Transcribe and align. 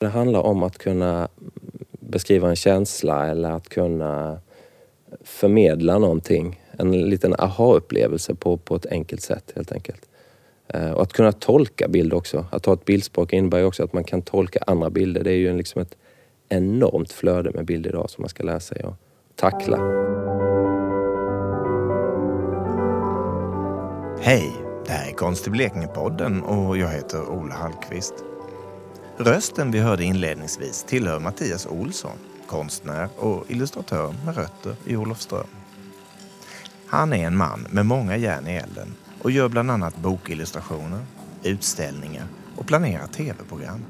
Det 0.00 0.08
handlar 0.08 0.40
om 0.40 0.62
att 0.62 0.78
kunna 0.78 1.28
beskriva 1.90 2.48
en 2.48 2.56
känsla 2.56 3.26
eller 3.26 3.50
att 3.50 3.68
kunna 3.68 4.40
förmedla 5.24 5.98
någonting. 5.98 6.60
En 6.78 6.92
liten 6.92 7.34
aha-upplevelse 7.38 8.34
på, 8.34 8.56
på 8.56 8.76
ett 8.76 8.86
enkelt 8.86 9.22
sätt 9.22 9.52
helt 9.56 9.72
enkelt. 9.72 10.08
Eh, 10.68 10.90
och 10.90 11.02
att 11.02 11.12
kunna 11.12 11.32
tolka 11.32 11.88
bild 11.88 12.12
också. 12.12 12.46
Att 12.52 12.66
ha 12.66 12.74
ett 12.74 12.84
bildspråk 12.84 13.32
innebär 13.32 13.58
ju 13.58 13.64
också 13.64 13.84
att 13.84 13.92
man 13.92 14.04
kan 14.04 14.22
tolka 14.22 14.58
andra 14.66 14.90
bilder. 14.90 15.24
Det 15.24 15.30
är 15.30 15.36
ju 15.36 15.56
liksom 15.56 15.82
ett 15.82 15.96
enormt 16.48 17.12
flöde 17.12 17.50
med 17.50 17.64
bilder 17.64 17.90
idag 17.90 18.10
som 18.10 18.22
man 18.22 18.28
ska 18.28 18.42
lära 18.42 18.60
sig 18.60 18.82
att 18.82 18.94
tackla. 19.36 19.76
Hej! 24.20 24.52
Det 24.86 24.92
här 24.92 25.10
är 25.10 25.14
Konst 25.14 25.46
i 25.46 25.50
Blekinge-podden 25.50 26.42
och 26.42 26.78
jag 26.78 26.88
heter 26.88 27.28
Ola 27.28 27.54
Hallqvist. 27.54 28.24
Rösten 29.24 29.70
vi 29.70 29.78
hörde 29.78 30.04
inledningsvis 30.04 30.84
tillhör 30.88 31.20
Mattias 31.20 31.66
Olsson, 31.66 32.16
konstnär 32.46 33.08
och 33.16 33.44
illustratör 33.48 34.14
med 34.24 34.36
rötter 34.36 34.76
i 34.84 34.96
Olofström. 34.96 35.46
Han 36.86 37.12
är 37.12 37.26
en 37.26 37.36
man 37.36 37.66
med 37.70 37.86
många 37.86 38.16
järn 38.16 38.48
i 38.48 38.54
elden 38.54 38.94
och 39.22 39.30
gör 39.30 39.48
bland 39.48 39.70
annat 39.70 39.96
bokillustrationer, 39.96 41.00
utställningar 41.42 42.24
och 42.56 42.66
planerar 42.66 43.06
tv-program. 43.06 43.84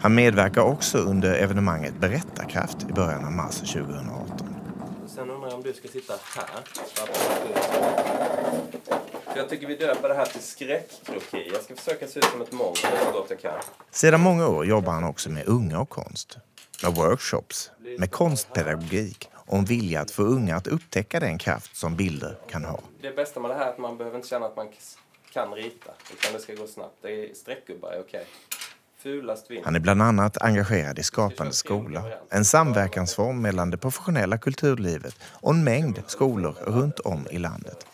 Han 0.00 0.14
medverkar 0.14 0.62
också 0.62 0.98
under 0.98 1.34
evenemanget 1.34 2.00
Berättarkraft 2.00 2.86
i 2.90 2.92
början 2.92 3.24
av 3.24 3.32
mars 3.32 3.56
2018. 3.58 4.49
Om 5.60 5.64
du 5.66 5.72
ska 5.72 5.88
sitta 5.88 6.14
här. 6.36 6.64
Jag 9.36 9.48
tycker 9.48 9.66
vi 9.66 9.76
döper 9.76 10.08
det 10.08 10.14
här 10.14 10.26
till 10.26 10.42
skräckkroki. 10.42 11.50
Jag 11.52 11.62
ska 11.62 11.76
försöka 11.76 12.08
se 12.08 12.18
ut 12.18 12.24
som 12.24 12.42
ett 12.42 12.52
monster 12.52 12.98
så 13.04 13.12
gott 13.12 13.26
jag 13.30 13.40
kan. 13.40 13.60
Sedan 13.90 14.20
många 14.20 14.48
år 14.48 14.66
jobbar 14.66 14.92
han 14.92 15.04
också 15.04 15.30
med 15.30 15.48
unga 15.48 15.80
och 15.80 15.88
konst. 15.88 16.36
Med 16.82 16.94
workshops, 16.94 17.70
med 17.98 18.10
konstpedagogik 18.10 19.28
och 19.34 19.58
en 19.58 19.64
vilja 19.64 20.00
att 20.00 20.10
få 20.10 20.22
unga 20.22 20.56
att 20.56 20.66
upptäcka 20.66 21.20
den 21.20 21.38
kraft 21.38 21.76
som 21.76 21.96
bilder 21.96 22.38
kan 22.50 22.64
ha. 22.64 22.80
Det 23.00 23.16
bästa 23.16 23.40
med 23.40 23.50
det 23.50 23.54
här 23.54 23.66
är 23.66 23.70
att 23.70 23.78
man 23.78 23.96
behöver 23.96 24.16
inte 24.16 24.28
känna 24.28 24.46
att 24.46 24.56
man 24.56 24.68
kan 25.32 25.54
rita. 25.54 25.90
Utan 26.12 26.32
det 26.32 26.38
ska 26.38 26.54
gå 26.54 26.66
snabbt. 26.66 26.96
Det 27.02 27.30
är 27.30 27.34
streckgubbar 27.34 27.92
är 27.92 28.00
okej. 28.00 28.26
Han 29.64 29.76
är 29.76 29.80
bland 29.80 30.02
annat 30.02 30.42
engagerad 30.42 30.98
i 30.98 31.02
Skapande 31.02 31.52
skola, 31.52 32.04
en 32.30 32.44
samverkansform 32.44 33.42
mellan 33.42 33.70
det 33.70 33.76
professionella 33.76 34.38
kulturlivet 34.38 35.14
och 35.22 35.54
en 35.54 35.64
mängd 35.64 36.02
skolor 36.06 36.54
runt 36.66 37.00
om 37.00 37.26
i 37.30 37.38
landet. 37.38 37.86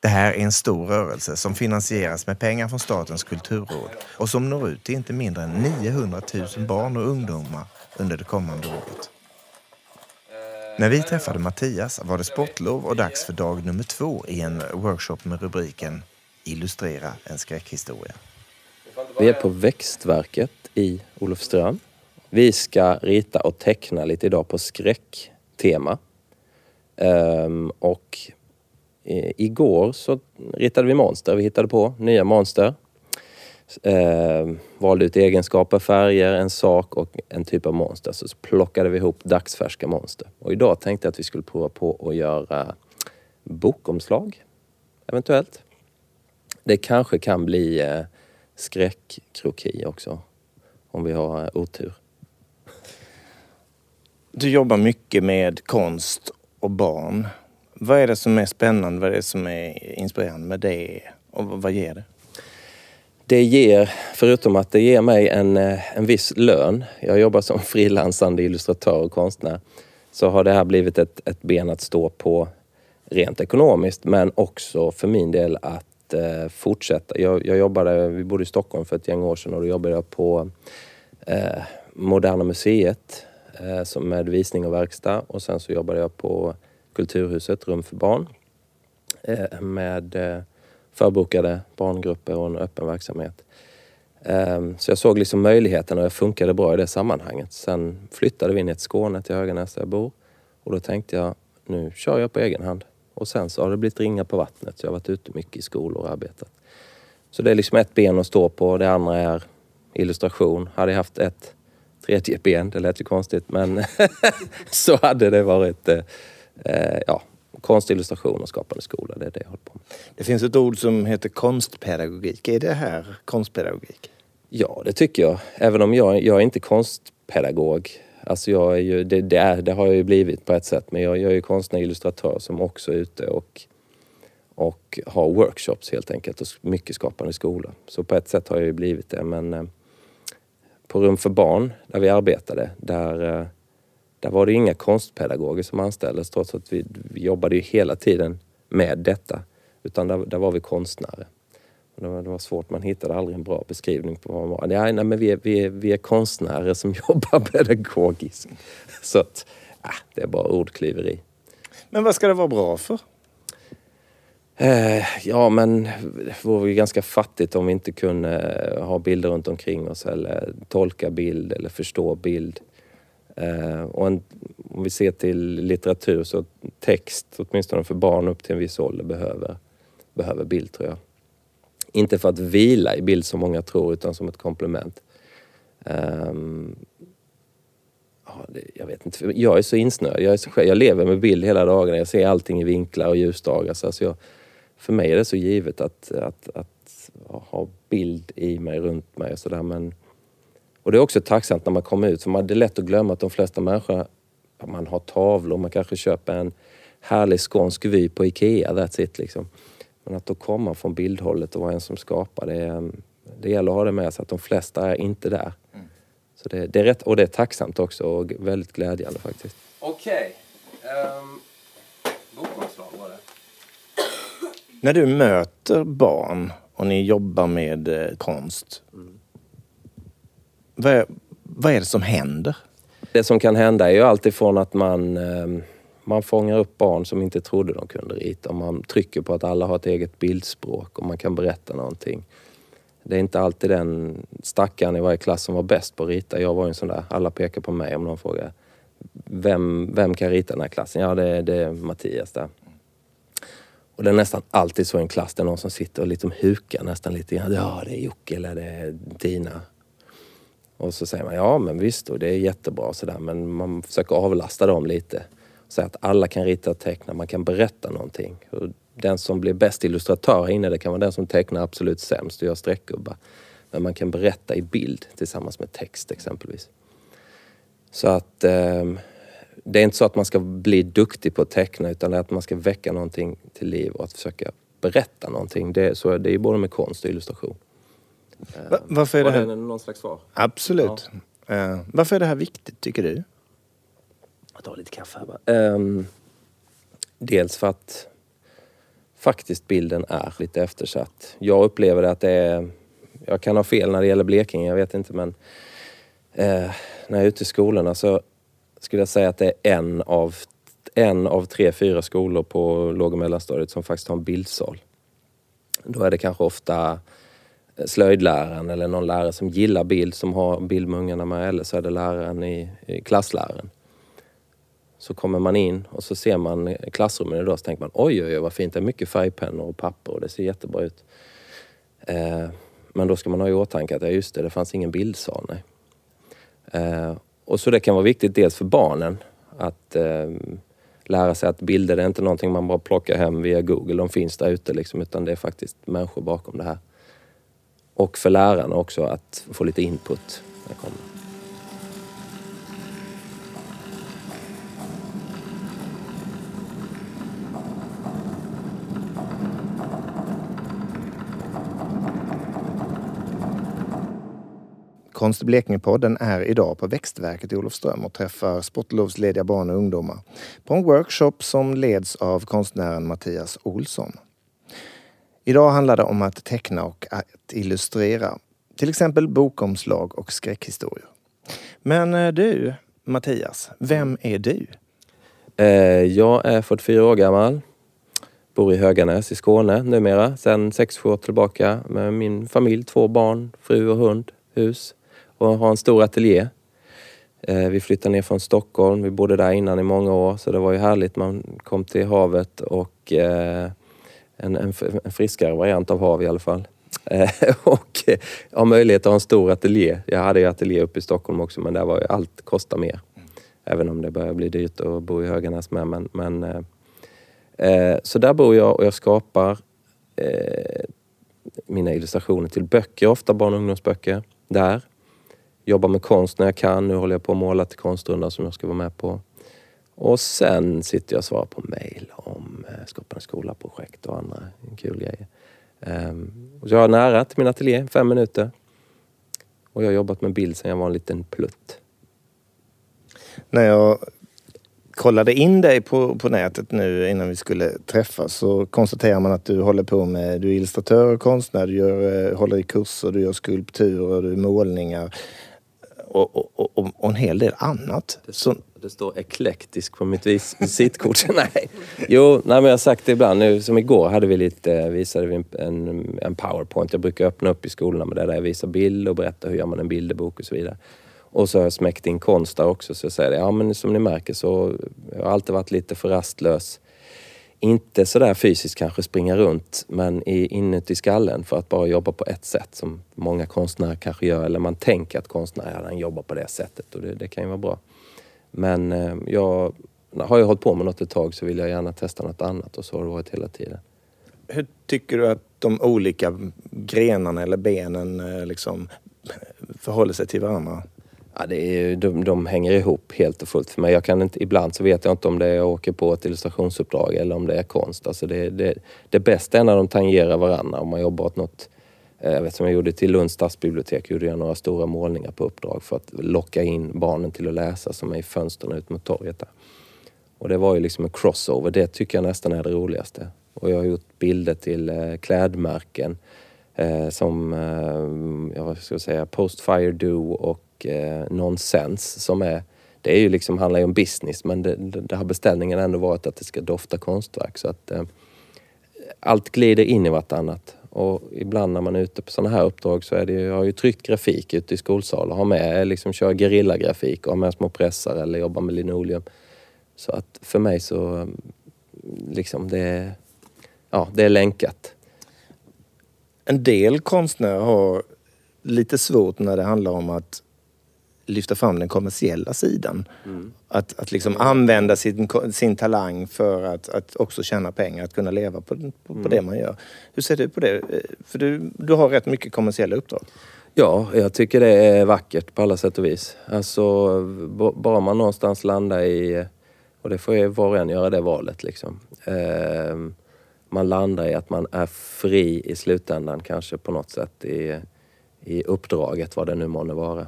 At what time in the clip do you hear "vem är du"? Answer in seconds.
383.78-384.66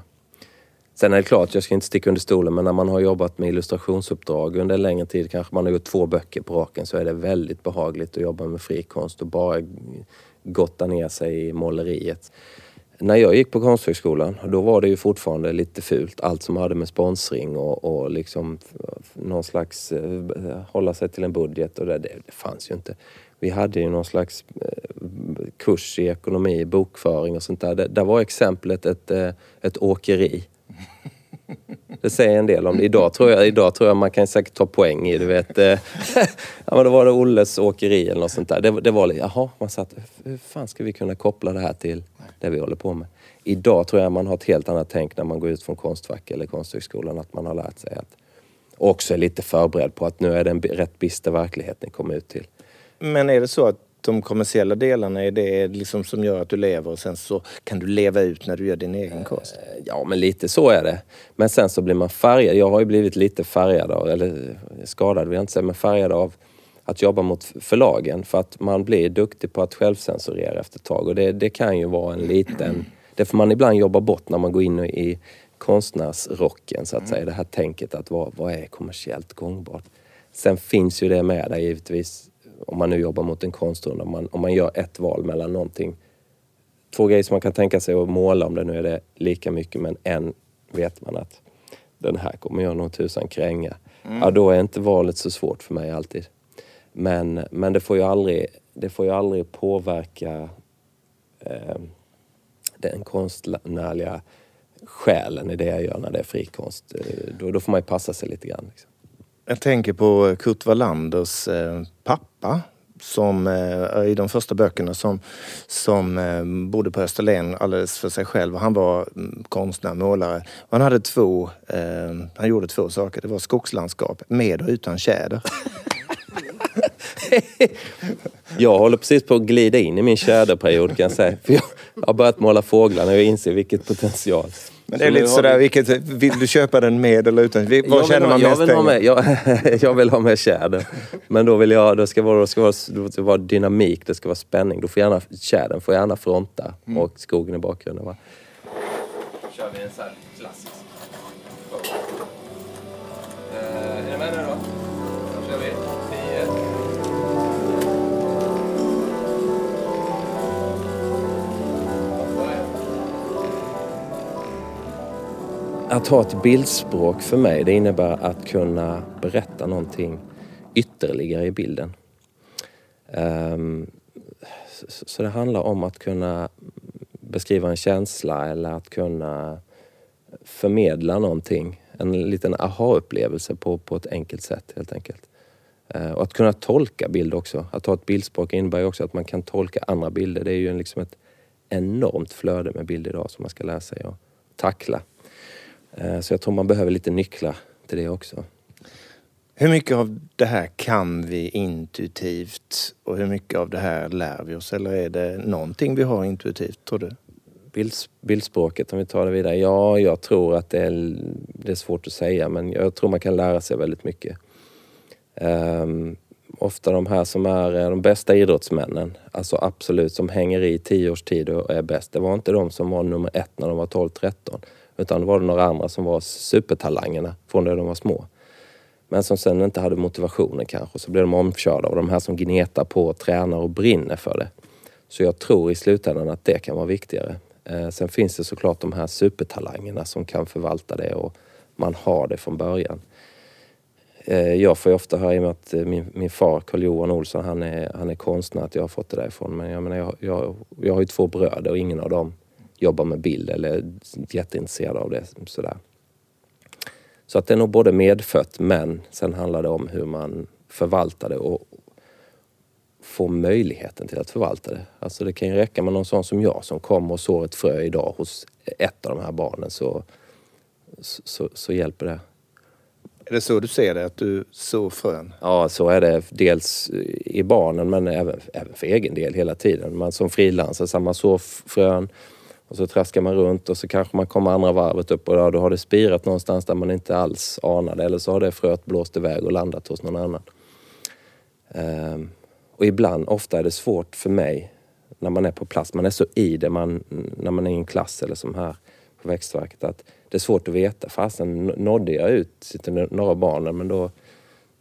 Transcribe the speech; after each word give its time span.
Sen 1.01 1.13
är 1.13 1.17
det 1.17 1.23
klart, 1.23 1.55
jag 1.55 1.63
ska 1.63 1.75
inte 1.75 1.87
sticka 1.87 2.11
under 2.11 2.21
stolen, 2.21 2.55
men 2.55 2.65
när 2.65 2.73
man 2.73 2.89
har 2.89 3.01
jobbat 3.01 3.39
med 3.39 3.49
illustrationsuppdrag 3.49 4.57
under 4.57 4.75
en 4.75 4.83
längre 4.83 5.07
tid, 5.07 5.31
kanske 5.31 5.55
man 5.55 5.67
har 5.67 5.73
gjort 5.73 5.85
två 5.85 6.07
böcker 6.07 6.41
på 6.41 6.55
raken, 6.61 6.87
så 6.87 6.97
är 6.97 7.05
det 7.05 7.13
väldigt 7.13 7.63
behagligt 7.63 8.17
att 8.17 8.23
jobba 8.23 8.45
med 8.45 8.61
frikonst 8.61 9.21
och 9.21 9.27
bara 9.27 9.63
gotta 10.45 10.87
ner 10.87 11.09
sig 11.09 11.49
i 11.49 11.53
måleriet. 11.53 12.33
När 12.99 13.17
jag 13.17 13.35
gick 13.35 13.51
på 13.51 13.61
Konsthögskolan, 13.61 14.37
då 14.49 14.61
var 14.61 14.81
det 14.81 14.89
ju 14.89 14.97
fortfarande 14.97 15.53
lite 15.53 15.83
fult. 15.83 16.21
Allt 16.21 16.43
som 16.43 16.57
hade 16.57 16.75
med 16.75 16.89
sponsring 16.89 17.57
och, 17.57 17.85
och 17.85 18.11
liksom 18.11 18.59
någon 19.15 19.45
slags 19.45 19.93
eh, 19.93 20.61
hålla 20.69 20.95
sig 20.95 21.09
till 21.09 21.25
en 21.25 21.33
budget 21.33 21.79
och 21.79 21.87
det, 21.87 21.99
det, 21.99 22.17
det 22.27 22.33
fanns 22.33 22.71
ju 22.71 22.75
inte. 22.75 22.97
Vi 23.39 23.51
hade 23.51 23.81
ju 23.81 23.91
någon 23.91 24.05
slags 24.05 24.45
eh, 24.61 25.45
kurs 25.57 25.99
i 25.99 26.07
ekonomi, 26.07 26.65
bokföring 26.65 27.37
och 27.37 27.43
sånt 27.43 27.61
där. 27.61 27.75
Det, 27.75 27.87
där 27.87 28.05
var 28.05 28.21
exemplet 28.21 28.87
ett, 28.87 29.11
eh, 29.11 29.31
ett 29.61 29.79
åkeri 29.79 30.45
det 32.01 32.11
säger 32.11 32.39
en 32.39 32.47
del 32.47 32.67
om 32.67 32.77
det. 32.77 32.85
Idag 32.85 33.13
tror 33.13 33.31
jag, 33.31 33.47
idag 33.47 33.75
tror 33.75 33.89
jag 33.89 33.97
man 33.97 34.11
kan 34.11 34.27
säkert 34.27 34.55
ta 34.55 34.67
poäng 34.67 35.09
i, 35.09 35.19
du 35.19 35.27
vet. 35.27 35.59
Eh, 35.59 35.65
ja, 36.65 36.75
men 36.75 36.85
då 36.85 36.91
var 36.91 37.05
det 37.05 37.11
Olles 37.11 37.59
åkeri 37.59 38.09
eller 38.09 38.21
något 38.21 38.33
sånt 38.33 38.49
där. 38.49 38.61
Det, 38.61 38.81
det 38.81 38.91
var 38.91 39.07
lite, 39.07 39.21
jaha, 39.21 39.51
man 39.59 39.71
satt, 39.71 39.95
hur 40.25 40.37
fan 40.37 40.69
ska 40.69 40.85
vi 40.85 40.93
kunna 40.93 41.15
koppla 41.15 41.53
det 41.53 41.61
här 41.61 41.73
till 41.73 42.03
det 42.39 42.51
vi 42.51 42.59
håller 42.59 42.77
på 42.77 42.95
med? 42.95 43.07
Idag 43.45 43.89
tror 43.89 44.03
jag 44.03 44.13
man 44.13 44.27
har 44.27 44.35
ett 44.35 44.45
helt 44.45 44.69
annat 44.69 44.89
tänk 44.89 45.17
när 45.17 45.25
man 45.25 45.41
går 45.41 45.51
ut 45.51 45.63
från 45.63 45.77
Konstfack 45.77 46.31
eller 46.31 46.47
Konsthögskolan, 46.47 47.19
att 47.19 47.35
man 47.35 47.47
har 47.47 47.55
lärt 47.55 47.79
sig 47.79 47.95
att 47.95 48.17
också 48.79 49.15
är 49.15 49.19
lite 49.19 49.43
förberedd 49.43 49.95
på 49.95 50.07
att 50.07 50.21
nu 50.21 50.35
är 50.35 50.45
det 50.45 50.51
en 50.51 50.61
rätt 50.61 50.99
bister 50.99 51.31
verklighet 51.31 51.77
ni 51.81 51.91
kommer 51.91 52.15
ut 52.15 52.29
till. 52.29 52.47
Men 52.99 53.31
är 53.31 53.41
det 53.41 53.49
så 53.49 53.67
att 53.67 53.77
de 54.01 54.23
kommersiella 54.23 54.75
delarna 54.75 55.25
är 55.25 55.31
det 55.31 55.69
liksom 55.69 56.05
som 56.05 56.25
gör 56.25 56.41
att 56.41 56.49
du 56.49 56.57
lever 56.57 56.91
och 56.91 56.99
sen 56.99 57.17
så 57.17 57.43
kan 57.65 57.79
du 57.79 57.87
leva 57.87 58.21
ut 58.21 58.47
när 58.47 58.57
du 58.57 58.67
gör 58.67 58.77
din 58.77 58.95
egen 58.95 59.25
konst? 59.25 59.57
Eh, 59.57 59.83
ja, 59.85 60.05
men 60.05 60.21
lite 60.21 60.49
så 60.49 60.71
är 60.71 60.83
det. 60.83 60.99
Men 61.37 61.49
sen 61.49 61.69
så 61.69 61.83
blir 61.83 61.95
man 61.95 62.09
färgad. 62.09 62.57
Jag 62.57 62.71
har 62.71 62.81
ju 62.81 62.87
blivit 62.87 63.17
lite 63.17 63.45
färgad 63.45 63.91
av, 63.91 64.09
eller 64.09 64.59
skadad 64.85 65.29
vill 65.29 65.35
jag 65.35 65.43
inte 65.43 65.53
säga, 65.53 65.63
men 65.63 65.75
färgad 65.75 66.13
av 66.13 66.35
att 66.85 67.03
jobba 67.03 67.23
mot 67.23 67.45
förlagen 67.61 68.25
för 68.25 68.41
att 68.41 68.61
man 68.61 68.85
blir 68.85 69.09
duktig 69.09 69.53
på 69.53 69.63
att 69.63 69.75
självcensurera 69.75 70.61
efter 70.61 70.79
ett 70.79 70.85
tag 70.85 71.09
och 71.09 71.15
det, 71.15 71.33
det 71.33 71.51
kan 71.51 71.79
ju 71.79 71.87
vara 71.87 72.15
en 72.15 72.21
liten... 72.21 72.85
Det 73.15 73.25
får 73.25 73.37
man 73.37 73.53
ibland 73.53 73.77
jobba 73.77 74.01
bort 74.01 74.29
när 74.29 74.39
man 74.39 74.53
går 74.53 74.63
in 74.63 74.79
i 74.79 75.19
konstnärsrocken 75.59 76.87
så 76.87 76.97
att 76.97 77.09
säga. 77.09 77.25
Det 77.25 77.33
här 77.33 77.45
tänket 77.45 77.95
att 77.95 78.11
vad, 78.11 78.33
vad 78.37 78.53
är 78.53 78.67
kommersiellt 78.67 79.33
gångbart? 79.33 79.85
Sen 80.33 80.57
finns 80.57 81.03
ju 81.03 81.09
det 81.09 81.23
med 81.23 81.47
där 81.51 81.59
givetvis 81.59 82.30
om 82.67 82.79
man 82.79 82.91
nu 82.91 82.97
jobbar 82.97 83.23
mot 83.23 83.45
en 83.45 83.53
konstrunda, 83.53 84.05
om 84.05 84.11
man, 84.11 84.29
om 84.33 84.41
man 84.41 84.53
gör 84.53 84.71
ett 84.75 84.99
val 84.99 85.25
mellan 85.25 85.53
någonting. 85.53 85.97
Två 86.97 87.07
grejer 87.07 87.23
som 87.23 87.35
man 87.35 87.41
kan 87.41 87.53
tänka 87.53 87.81
sig 87.81 87.95
att 87.95 88.09
måla 88.09 88.47
om 88.47 88.55
det 88.55 88.65
nu 88.65 88.79
är 88.79 88.83
det 88.83 89.01
lika 89.15 89.51
mycket 89.51 89.81
men 89.81 89.97
en 90.03 90.35
vet 90.73 91.01
man 91.01 91.17
att 91.17 91.41
den 91.99 92.17
här 92.17 92.33
kommer 92.33 92.63
jag 92.63 92.77
nog 92.77 92.93
tusan 92.93 93.29
kränga. 93.29 93.77
Mm. 94.03 94.19
Ja, 94.19 94.31
då 94.31 94.51
är 94.51 94.61
inte 94.61 94.81
valet 94.81 95.17
så 95.17 95.31
svårt 95.31 95.63
för 95.63 95.75
mig 95.75 95.91
alltid. 95.91 96.27
Men, 96.93 97.41
men 97.51 97.73
det, 97.73 97.81
får 97.81 97.97
ju 97.97 98.03
aldrig, 98.03 98.47
det 98.75 98.89
får 98.89 99.07
ju 99.07 99.13
aldrig 99.13 99.53
påverka 99.53 100.49
eh, 101.41 101.77
den 102.77 103.05
konstnärliga 103.05 104.23
själen 104.85 105.51
i 105.51 105.57
det 105.57 105.65
jag 105.65 105.85
gör 105.85 105.99
när 105.99 106.11
det 106.11 106.19
är 106.19 106.25
frikonst. 106.25 106.95
Eh, 106.95 107.35
då, 107.39 107.51
då 107.51 107.61
får 107.61 107.73
man 107.73 107.81
ju 107.81 107.85
passa 107.85 108.13
sig 108.13 108.29
lite 108.29 108.49
grann. 108.49 108.65
Liksom. 108.69 108.91
Jag 109.45 109.61
tänker 109.61 109.93
på 109.93 110.37
Kurt 110.39 110.67
Wallanders 110.67 111.49
eh, 111.49 111.83
pappa 112.05 112.30
pappa 112.41 112.61
som 113.03 113.47
eh, 113.47 114.05
i 114.11 114.15
de 114.15 114.29
första 114.29 114.55
böckerna 114.55 114.95
som, 114.95 115.21
som 115.67 116.19
eh, 116.19 116.45
bodde 116.71 116.91
på 116.91 117.01
Österlen 117.01 117.57
alldeles 117.61 117.99
för 117.99 118.09
sig 118.09 118.25
själv. 118.25 118.57
Han 118.57 118.73
var 118.73 119.07
mm, 119.17 119.45
konstnär, 119.49 119.95
målare. 119.95 120.43
Han, 120.71 120.81
hade 120.81 121.01
två, 121.01 121.51
eh, 121.69 121.79
han 122.37 122.49
gjorde 122.49 122.67
två 122.67 122.91
saker. 122.91 123.21
Det 123.21 123.29
var 123.29 123.39
skogslandskap 123.39 124.23
med 124.29 124.63
och 124.63 124.69
utan 124.69 124.99
tjäder. 124.99 125.41
jag 128.59 128.79
håller 128.79 128.97
precis 128.97 129.27
på 129.27 129.35
att 129.35 129.43
glida 129.43 129.79
in 129.79 129.99
i 129.99 130.03
min 130.03 130.17
tjäderperiod 130.17 130.97
kan 130.97 131.05
jag 131.05 131.13
säga. 131.13 131.37
För 131.45 131.53
jag 131.53 131.63
har 132.07 132.15
börjat 132.15 132.41
måla 132.41 132.63
fåglar 132.63 133.07
och 133.07 133.13
jag 133.13 133.25
inser 133.25 133.53
vilket 133.53 133.87
potential. 133.87 134.51
Men 134.91 134.99
det 134.99 135.05
är 135.05 135.11
lite 135.11 135.27
sådär, 135.27 135.53
vi... 135.53 135.59
vilket, 135.59 135.89
vill 135.99 136.39
du 136.39 136.47
köpa 136.47 136.81
den 136.81 137.01
med 137.01 137.29
eller 137.29 137.43
utan? 137.43 137.83
Vad 137.87 138.07
känner 138.07 138.29
man 138.29 138.41
mest? 138.41 138.85
Med, 138.85 139.05
jag, 139.05 139.25
jag, 139.81 139.95
vill 139.95 140.11
ha 140.11 140.19
med 140.19 140.39
tjäder. 140.39 140.87
Men 141.29 141.47
då 141.47 141.57
vill 141.57 141.71
jag, 141.71 141.97
det 141.97 142.07
ska 142.07 142.23
vara, 142.23 142.41
det 142.41 142.47
ska 142.47 142.61
vara, 142.61 142.73
det 142.89 143.13
ska 143.13 143.23
vara 143.23 143.37
dynamik, 143.37 144.07
det 144.07 144.15
ska 144.15 144.29
vara 144.29 144.35
spänning. 144.35 144.81
Då 144.81 144.89
får 144.89 145.01
gärna, 145.01 145.21
tjädern 145.41 145.81
får 145.81 145.95
gärna 145.95 146.17
fronta 146.17 146.75
mm. 146.87 146.99
och 146.99 147.21
skogen 147.21 147.55
i 147.55 147.59
bakgrunden. 147.59 148.05
Va? 148.05 148.17
kör 149.61 149.71
vi 149.77 149.83
en 149.83 149.91
sån 149.91 150.05
Att 166.01 166.09
ha 166.09 166.21
ett 166.21 166.43
bildspråk 166.43 167.23
för 167.23 167.37
mig, 167.37 167.65
det 167.65 167.73
innebär 167.73 168.25
att 168.25 168.47
kunna 168.49 169.03
berätta 169.23 169.67
någonting 169.67 170.19
ytterligare 170.75 171.47
i 171.47 171.51
bilden. 171.51 171.97
Ehm, 173.09 173.91
så 174.89 175.23
det 175.23 175.29
handlar 175.29 175.61
om 175.61 175.83
att 175.85 175.99
kunna 175.99 176.49
beskriva 177.13 177.71
en 177.71 177.77
känsla 177.77 178.49
eller 178.49 178.73
att 178.73 178.91
kunna 178.91 179.61
förmedla 180.43 181.19
någonting. 181.19 181.83
En 181.99 182.31
liten 182.31 182.55
aha-upplevelse 182.55 183.55
på, 183.55 183.79
på 183.79 183.97
ett 183.97 184.07
enkelt 184.07 184.43
sätt 184.43 184.73
helt 184.77 184.93
enkelt. 184.93 185.29
Ehm, 185.89 186.15
och 186.15 186.23
att 186.23 186.33
kunna 186.33 186.53
tolka 186.53 187.09
bild 187.09 187.35
också. 187.35 187.67
Att 187.73 187.87
ha 187.87 187.95
ett 187.95 188.07
bildspråk 188.07 188.53
innebär 188.53 188.79
ju 188.79 188.85
också 188.85 189.05
att 189.05 189.15
man 189.15 189.25
kan 189.25 189.43
tolka 189.43 189.85
andra 189.87 190.11
bilder. 190.11 190.45
Det 190.45 190.53
är 190.53 190.59
ju 190.59 190.79
liksom 190.79 191.03
ett 191.03 191.17
enormt 191.69 192.33
flöde 192.33 192.71
med 192.75 192.87
bilder 192.87 193.11
idag 193.11 193.31
som 193.31 193.43
man 193.43 193.51
ska 193.51 193.65
lära 193.65 193.81
sig 193.81 194.03
att 194.03 194.17
tackla. 194.57 195.03
Eh, 195.97 196.21
så 196.21 196.33
jag 196.33 196.41
tror 196.41 196.55
man 196.55 196.67
behöver 196.67 196.91
lite 196.91 197.11
nycklar 197.11 197.57
till 197.87 197.99
det 197.99 198.09
också. 198.09 198.45
Hur 199.55 199.69
mycket 199.69 199.97
av 199.97 200.21
det 200.37 200.45
här 200.45 200.67
kan 200.77 201.27
vi 201.27 201.49
intuitivt 201.49 202.95
och 203.05 203.17
hur 203.17 203.27
mycket 203.27 203.59
av 203.59 203.71
det 203.71 203.79
här 203.79 204.09
lär 204.09 204.43
vi 204.45 204.55
oss? 204.55 204.73
Eller 204.73 204.93
är 204.93 205.09
det 205.09 205.39
någonting 205.39 205.95
vi 205.95 206.03
har 206.03 206.25
intuitivt, 206.25 206.85
tror 206.85 206.99
du? 206.99 207.11
bildspråket, 208.21 208.93
om 208.93 208.99
vi 208.99 209.07
tar 209.07 209.27
det 209.27 209.33
vidare. 209.33 209.57
Ja, 209.57 209.99
jag 209.99 210.21
tror 210.21 210.57
att 210.57 210.71
det 210.71 210.79
är, 210.79 211.17
det 211.49 211.73
är 211.73 211.77
svårt 211.77 212.07
att 212.07 212.13
säga 212.13 212.49
men 212.49 212.73
jag 212.73 212.95
tror 212.95 213.11
man 213.11 213.21
kan 213.21 213.37
lära 213.37 213.61
sig 213.61 213.77
väldigt 213.77 214.05
mycket. 214.05 214.39
Um, 215.41 216.17
ofta 216.59 216.93
de 216.93 217.07
här 217.07 217.25
som 217.25 217.47
är 217.47 217.75
eh, 217.75 217.91
de 217.91 218.03
bästa 218.03 218.37
idrottsmännen, 218.37 219.17
alltså 219.33 219.59
absolut 219.63 220.13
som 220.13 220.29
hänger 220.29 220.61
i 220.61 220.79
tio 220.79 221.11
års 221.11 221.23
tid 221.23 221.49
och 221.49 221.71
är 221.71 221.83
bäst. 221.83 222.13
Det 222.13 222.21
var 222.21 222.35
inte 222.35 222.53
de 222.53 222.71
som 222.71 222.91
var 222.91 223.03
nummer 223.03 223.31
ett 223.35 223.51
när 223.57 223.69
de 223.69 223.77
var 223.77 223.87
12-13. 223.87 224.33
Utan 225.01 225.21
det 225.21 225.27
var 225.27 225.41
det 225.41 225.47
några 225.47 225.65
andra 225.65 225.89
som 225.89 226.05
var 226.05 226.21
supertalangerna 226.21 227.35
från 227.47 227.65
det 227.65 227.75
de 227.75 227.87
var 227.87 227.95
små. 227.95 228.27
Men 229.09 229.23
som 229.23 229.37
sen 229.37 229.63
inte 229.63 229.81
hade 229.81 229.97
motivationen 229.97 230.67
kanske. 230.67 230.99
Så 230.99 231.11
blev 231.11 231.23
de 231.23 231.35
omkörda 231.35 231.89
av 231.89 231.97
de 231.97 232.09
här 232.09 232.19
som 232.19 232.37
gnetar 232.37 232.85
på, 232.85 233.13
tränar 233.13 233.57
och 233.57 233.71
brinner 233.71 234.17
för 234.17 234.39
det. 234.39 234.49
Så 235.09 235.23
jag 235.23 235.39
tror 235.39 235.73
i 235.73 235.75
slutändan 235.75 236.29
att 236.29 236.45
det 236.45 236.59
kan 236.59 236.77
vara 236.77 236.87
viktigare. 236.87 237.37
Eh, 237.65 237.89
sen 237.89 238.09
finns 238.09 238.37
det 238.37 238.45
såklart 238.45 238.81
de 238.81 238.93
här 238.93 239.07
supertalangerna 239.07 240.05
som 240.05 240.25
kan 240.25 240.47
förvalta 240.47 240.97
det 240.97 241.15
och 241.15 241.37
man 241.77 241.95
har 241.95 242.27
det 242.27 242.37
från 242.37 242.57
början. 242.57 243.01
Eh, 244.25 244.55
jag 244.55 244.79
får 244.79 244.91
ju 244.91 244.97
ofta 244.97 245.17
höra, 245.17 245.35
i 245.35 245.39
och 245.39 245.43
med 245.43 245.51
att 245.51 245.75
eh, 245.75 245.85
min, 245.85 246.07
min 246.15 246.31
far 246.31 246.61
Carl-Johan 246.61 247.11
Olsson, 247.11 247.45
han 247.45 247.63
är, 247.63 247.93
han 247.95 248.11
är 248.11 248.15
konstnär, 248.15 248.63
att 248.63 248.75
jag 248.75 248.83
har 248.83 248.89
fått 248.89 249.09
det 249.09 249.17
därifrån. 249.17 249.57
Men 249.57 249.71
jag 249.71 249.83
menar, 249.83 249.97
jag, 249.97 250.17
jag, 250.19 250.57
jag 250.81 250.95
har 250.95 251.01
ju 251.01 251.07
två 251.07 251.27
bröder 251.27 251.71
och 251.71 251.79
ingen 251.79 252.01
av 252.01 252.11
dem 252.11 252.33
jobbar 252.81 253.05
med 253.05 253.21
bild 253.21 253.51
eller 253.51 253.69
är 253.69 253.85
jätteintresserad 254.31 254.97
av 254.97 255.11
det. 255.11 255.25
Sådär. 255.47 255.77
Så 257.27 257.39
att 257.39 257.47
det 257.47 257.55
är 257.55 257.59
nog 257.59 257.71
både 257.71 257.93
medfött 257.93 258.59
men 258.59 259.01
sen 259.11 259.35
handlar 259.35 259.63
det 259.63 259.69
om 259.69 259.89
hur 259.89 260.05
man 260.05 260.47
förvaltar 260.69 261.29
det 261.29 261.37
och 261.37 261.65
får 263.03 263.29
möjligheten 263.29 264.09
till 264.09 264.19
att 264.19 264.31
förvalta 264.31 264.71
det. 264.71 264.87
Alltså 264.99 265.25
det 265.25 265.33
kan 265.33 265.49
ju 265.49 265.55
räcka 265.55 265.83
med 265.83 265.93
någon 265.93 266.05
sån 266.05 266.25
som 266.25 266.43
jag 266.43 266.65
som 266.65 266.81
kommer 266.81 267.13
och 267.13 267.21
sår 267.21 267.45
ett 267.45 267.55
frö 267.55 267.83
idag 267.83 268.15
hos 268.17 268.47
ett 268.79 269.07
av 269.07 269.17
de 269.17 269.25
här 269.25 269.33
barnen 269.33 269.71
så, 269.71 270.03
så, 271.01 271.49
så 271.55 271.73
hjälper 271.73 272.07
det. 272.07 272.21
Är 273.25 273.35
det 273.35 273.41
så 273.41 273.61
du 273.61 273.69
ser 273.69 273.95
det, 273.95 274.05
att 274.05 274.17
du 274.17 274.45
sår 274.51 274.91
frön? 274.91 275.33
Ja, 275.41 275.69
så 275.69 275.89
är 275.89 276.01
det. 276.01 276.23
Dels 276.29 276.91
i 277.25 277.43
barnen 277.43 277.91
men 277.91 278.09
även, 278.09 278.41
även 278.55 278.75
för 278.75 278.87
egen 278.87 279.15
del 279.15 279.35
hela 279.35 279.55
tiden. 279.55 279.97
Man 279.97 280.13
som 280.13 280.31
frilansare, 280.31 281.01
man 281.01 281.15
sår 281.15 281.39
frön 281.67 282.09
och 282.71 282.77
så 282.77 282.87
traskar 282.87 283.21
man 283.21 283.35
runt 283.35 283.69
och 283.69 283.77
så 283.77 283.89
kanske 283.89 284.17
man 284.17 284.27
kommer 284.27 284.51
andra 284.51 284.73
varvet 284.73 285.11
upp 285.11 285.29
och 285.29 285.53
då 285.53 285.61
har 285.61 285.71
det 285.71 285.79
spirat 285.79 286.25
någonstans 286.25 286.65
där 286.65 286.75
man 286.75 286.91
inte 286.91 287.17
alls 287.17 287.61
anade 287.63 288.05
eller 288.05 288.19
så 288.19 288.33
har 288.33 288.41
det 288.41 288.53
fröet 288.53 288.87
blåst 288.87 289.17
iväg 289.17 289.45
och 289.45 289.53
landat 289.53 289.89
hos 289.89 290.03
någon 290.03 290.17
annan. 290.17 290.43
Ehm, 291.69 292.31
och 292.77 292.85
ibland, 292.85 293.29
ofta 293.29 293.59
är 293.59 293.63
det 293.63 293.71
svårt 293.71 294.17
för 294.17 294.31
mig 294.31 294.73
när 295.19 295.31
man 295.31 295.47
är 295.47 295.51
på 295.51 295.65
plats, 295.65 295.95
man 295.95 296.07
är 296.07 296.11
så 296.11 296.27
i 296.35 296.57
det 296.57 296.71
man, 296.71 297.05
när 297.37 297.51
man 297.51 297.67
är 297.67 297.71
i 297.71 297.75
en 297.75 297.87
klass 297.87 298.23
eller 298.23 298.35
som 298.35 298.55
här 298.55 298.77
på 299.23 299.29
Växtverket 299.29 299.85
att 299.85 300.05
det 300.29 300.37
är 300.37 300.41
svårt 300.41 300.69
att 300.69 300.75
veta. 300.75 301.09
Fasen, 301.09 301.67
nådde 301.67 302.13
jag 302.13 302.31
ut 302.31 302.61
till 302.83 303.09
några 303.11 303.35
barnen 303.35 303.77
men 303.77 303.89
då, 303.89 304.11